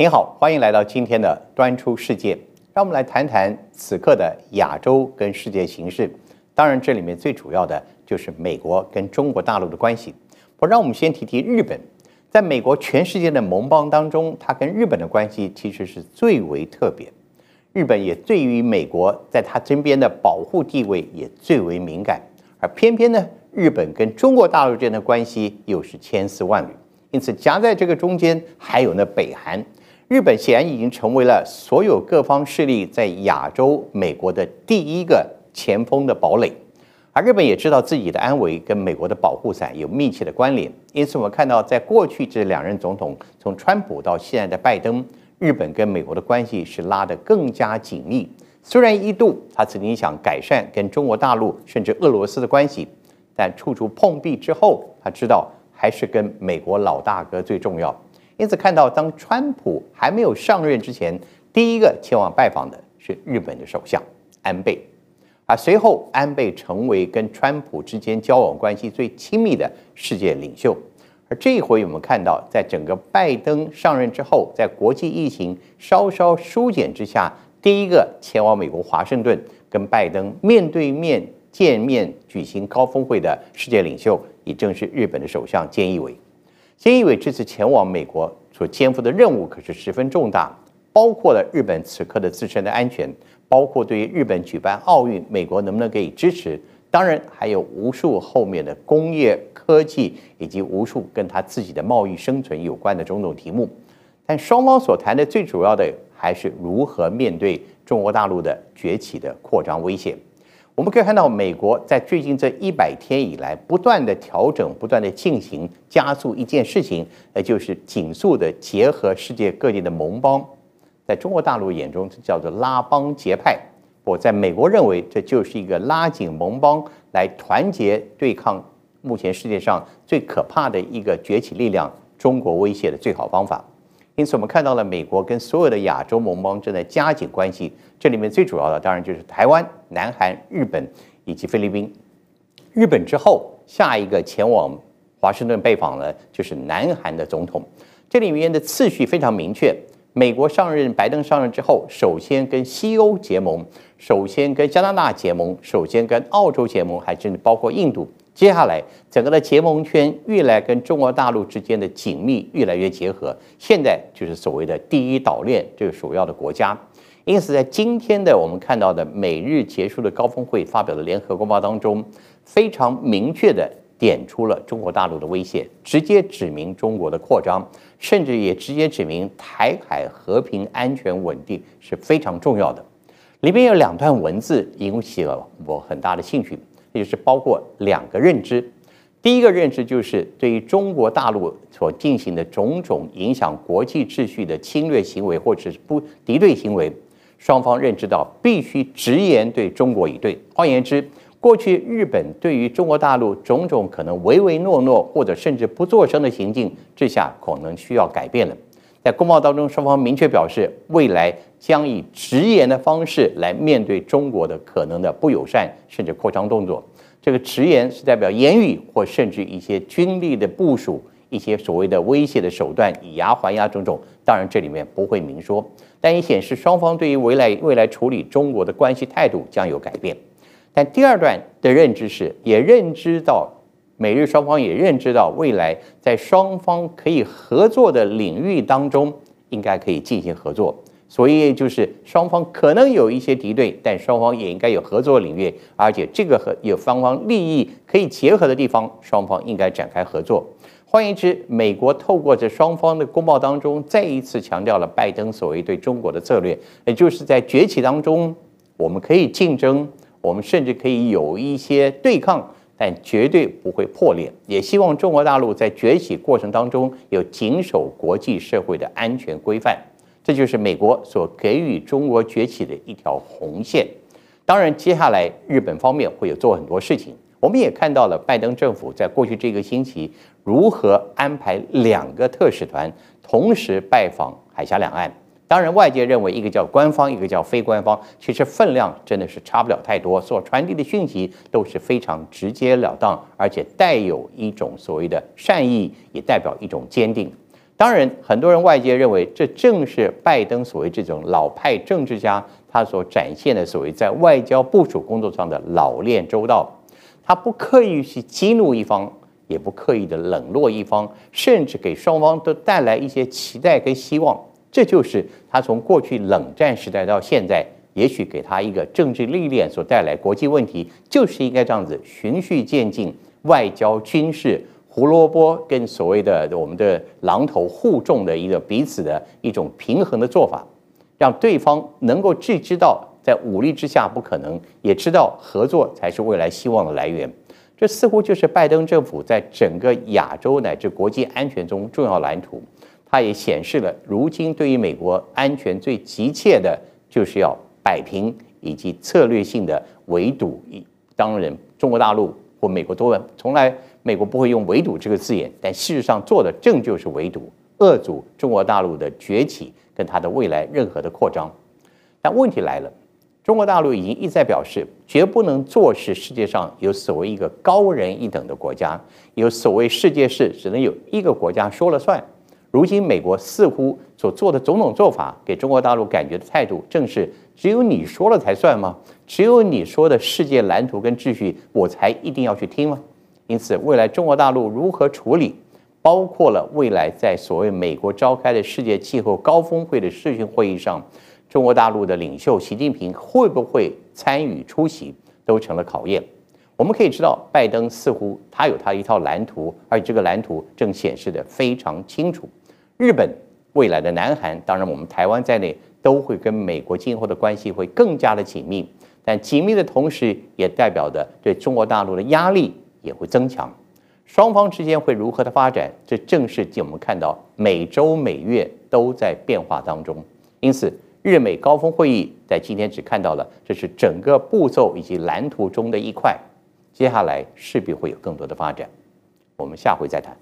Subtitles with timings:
[0.00, 2.38] 您好，欢迎来到今天的端出世界。
[2.72, 6.08] 让我们来谈谈此刻的亚洲跟世界形势。
[6.54, 10.14] 当然，这里面最主要的就是美国跟中国大陆的关系。
[10.56, 11.76] 不，让我们先提提日本。
[12.30, 17.12] 在美国全世界的盟邦当中，它跟日本的关系其实是最为特别。
[17.72, 22.22] 日本也对于美国在他身边的保护地位也最为敏感，
[22.60, 26.70] 而偏偏呢，日本跟中国大陆之间的关系又是千丝万缕。
[27.10, 29.60] 因此，夹在这个中间还有那北韩。
[30.08, 36.50] 日本显然已经成为了所有各方势力在亚洲、美国的第一个前锋的堡垒。
[37.12, 40.72] 而日本也知道自己的安危跟美国的保护伞有密切的关联。
[40.94, 45.04] 因此，我们看到在过去这两任总统，从川普到现在的拜登，
[45.38, 48.26] 日本跟美国的关系是拉得更加紧密。
[48.62, 52.88] 虽然一度他曾经想改善跟中国大陆甚至俄罗斯的关系，
[53.36, 55.46] 但处处碰壁之后，他知道。
[55.80, 57.94] 还是跟美国老大哥最重要，
[58.38, 61.20] 因此看到当川普还没有上任之前，
[61.52, 64.02] 第一个前往拜访的是日本的首相
[64.42, 64.80] 安倍，
[65.44, 70.74] 而随后安倍成为跟川普之间交往关系最亲密的世界领袖。
[71.28, 84.18] 而这一回我们看到，在整个拜登上任之后，在国际疫情稍稍疏解之下，第一个前往美国华盛顿跟拜登面对面见面举行高峰会的世界领袖。
[84.44, 86.16] 也正是日本的首相菅义伟，
[86.80, 90.56] 菅义伟这次前往美国所肩负的任务可是十分重大，
[90.92, 93.12] 包括了日本此刻的自身的安全，
[93.48, 96.56] 包括对于日本举办奥运，美国能不能给予支持，
[96.88, 103.68] 当然还有无数后面的工业科技以及无数跟他自己的贸易生存有关的种种题目。
[104.24, 110.16] 但双方所谈的最主要的还是如何面对中国大陆的崛起的扩张威胁。
[110.78, 120.40] 我们可以看到，美国在最近这一百天以来，不断的调整，不断的进行加速一件事情，那就是紧速的结合世界各地的盟邦。
[121.04, 123.58] 在中国大陆眼中，这叫做拉帮结派；
[124.04, 126.80] 我在美国认为，这就是一个拉紧盟邦
[127.12, 128.64] 来团结对抗
[129.02, 133.64] 目前世界上最可怕的一个崛起力量——中国威胁的最好方法。
[134.18, 137.72] 因此，我们看到了美国跟所有的亚洲盟邦正在加紧关系。
[138.00, 140.84] 这里面最主要的当然就是台湾、南韩、日本
[141.24, 141.92] 以及菲律宾。
[142.72, 144.76] 日本之后，下一个前往
[145.20, 147.62] 华盛顿拜访的就是南韩的总统。
[148.10, 149.72] 这里面的次序非常明确：
[150.14, 153.64] 美国上任，拜登上任之后，首先跟西欧结盟，
[153.98, 158.10] 首先跟加拿大结盟，首先跟澳洲结盟，还甚至包括印度。
[158.38, 166.78] 接下来，整个的结盟圈越来跟中国大陆之间的紧密越来越结合，现在就是所谓的第一岛链这个首要的国家。
[167.24, 172.04] 因此，在今天的我们看到的美日结束的高峰会发表的联合公报当中，
[172.44, 182.84] 非常明确地点出了中国大陆的威胁，直接指明中国的扩张，甚至也直接指明台海和平安全稳定是非常重要的。
[183.40, 186.56] 里面有两段文字引起了我很大的兴趣。
[186.98, 188.70] 也就是包括两个认知，
[189.22, 196.92] 第一个认知就是对于中国大陆所进行的种种影响国际秩序的侵略行为或者是不敌对行为，
[197.38, 200.38] 双方认知到必须直言对中国以对。
[200.54, 201.08] 换言之，
[201.40, 208.56] 过去日本对于中国大陆种种可能唯唯诺诺或者甚至不作声的行径之下，可能需要改变了。
[209.02, 216.84] 在公报当中，双方明确表示，未来将以直言的方式来面对中国的可能的不友善甚至扩张动作。
[217.22, 223.98] 这个直言是代表言语或甚至一些军力的部署，一些所谓的威胁的手段，以牙还牙种种。
[224.24, 225.64] 当然，这里面不会明说，
[226.00, 230.16] 但也显示双方对于未来未来处理中国的关系态度将有改变。
[230.74, 233.50] 但第二段的认知是，也认知到。
[233.98, 239.12] 美日双方也认知到，未来在双方可以合作的领域当中，
[239.50, 240.74] 应该可以进行合作。
[241.10, 250.46] 所以就是双方可能有一些敌对，但双方也应该有合作领域，而且这个和有双方利益可以结合的地方，双方应该展开合作。
[250.84, 258.34] 换言之，美国透过这双方的公报当中，再一次强调了拜登所谓对中国的策略，也就是在崛起当中，
[258.76, 259.88] 我们可以竞争，
[260.20, 262.54] 我们甚至可以有一些对抗。
[262.78, 269.76] 但绝对不会破裂，也希望中国大陆在崛起过程当中有谨守国际社会的安全规范，
[270.22, 273.84] 这就是美国所给予中国崛起的一条红线。
[274.46, 280.10] 当然，接下来日本方面会有做很多事情，我们也看到了拜登政府在过去这个星期
[280.44, 282.90] 如何安排两个特使团
[283.22, 285.12] 同时拜访海峡两岸。
[285.48, 297.32] 当然，外界认为一个叫官方，一个叫非官方，其实分量真的是差不了太多，所传递的讯息都是非常直截了当，而且带有一种所谓的善意，也代表一种坚定。
[297.78, 306.70] 当然，很多人外界认为，这正是拜登所谓这种老派政治家他所展现的所谓在外交部署工作上的老练周到。
[307.24, 309.10] 他不刻意去激怒一方，
[309.46, 314.38] 也不刻意的冷落一方，甚至给双方都带来一些期待跟希望。
[314.70, 324.62] 这就是他从过去冷战时代到现在，也许给他一个政治历练所带来国际问题，就是应该这样子循序渐进，外交军事。
[324.90, 330.66] 胡萝卜跟所谓的我们的榔头互重的一个彼此的一种平衡的做法，
[331.18, 337.30] 让对方能够既知道在武力之下不可能，也知道合作才是未来希望的来源。
[337.76, 342.60] 这似乎就是拜登政府在整个亚洲乃至国际安全中重要蓝图。
[343.10, 346.78] 它也显示了如今对于美国安全最急切的
[347.08, 350.62] 就是要摆平以及策略性的围堵。
[351.16, 353.74] 当然，中国大陆或美国都从来。
[354.04, 361.52] 美国不会用围堵这个字眼，但事实上做的正就是围堵，遏阻中国大陆的崛起跟它的未来任何的扩张。
[362.22, 362.90] 但问题来了，
[363.44, 368.98] 中国大陆已经一再表示，绝不能坐视世界上有所谓一个高人一等的国家，
[369.34, 372.24] 有所谓世界事只能有一个国家说了算。
[372.70, 378.94] 如今美国似乎所做的种种做法，给中国大陆感觉的态度，正是只有你说了才算吗？
[379.26, 382.98] 只有你说的世界蓝图跟秩序，我才一定要去听吗？
[383.46, 385.54] 因此，未来中国大陆如何处理，
[386.02, 391.02] 包括了未来在所谓美国召开的世界气候高峰会的视讯会议上，
[391.48, 395.14] 中国大陆的领袖习近平会不会参与出席，
[395.46, 396.22] 都成了考验。
[396.76, 402.46] 我们可以知道，拜登似乎他有他一套蓝图，而这个蓝图正显示得非常清楚。
[402.98, 403.34] 日本、
[403.72, 408.86] 未来的南韩，当然我们台湾在内，都会跟美国今后的关系会更加的紧密，
[409.24, 412.74] 但紧密的同时，也代表着对中国大陆的压力。
[413.00, 413.72] 也会增强，
[414.26, 415.90] 双方之间会如何的发展？
[416.04, 420.22] 这正是我们看到每周每月都在变化当中。
[420.58, 420.92] 因此，
[421.22, 426.36] 日美高峰会议在今天只看到了这是整个步骤以及蓝图中的一块，
[426.92, 428.90] 接下来势必会有更多的发展。
[429.56, 430.36] 我们下回再谈。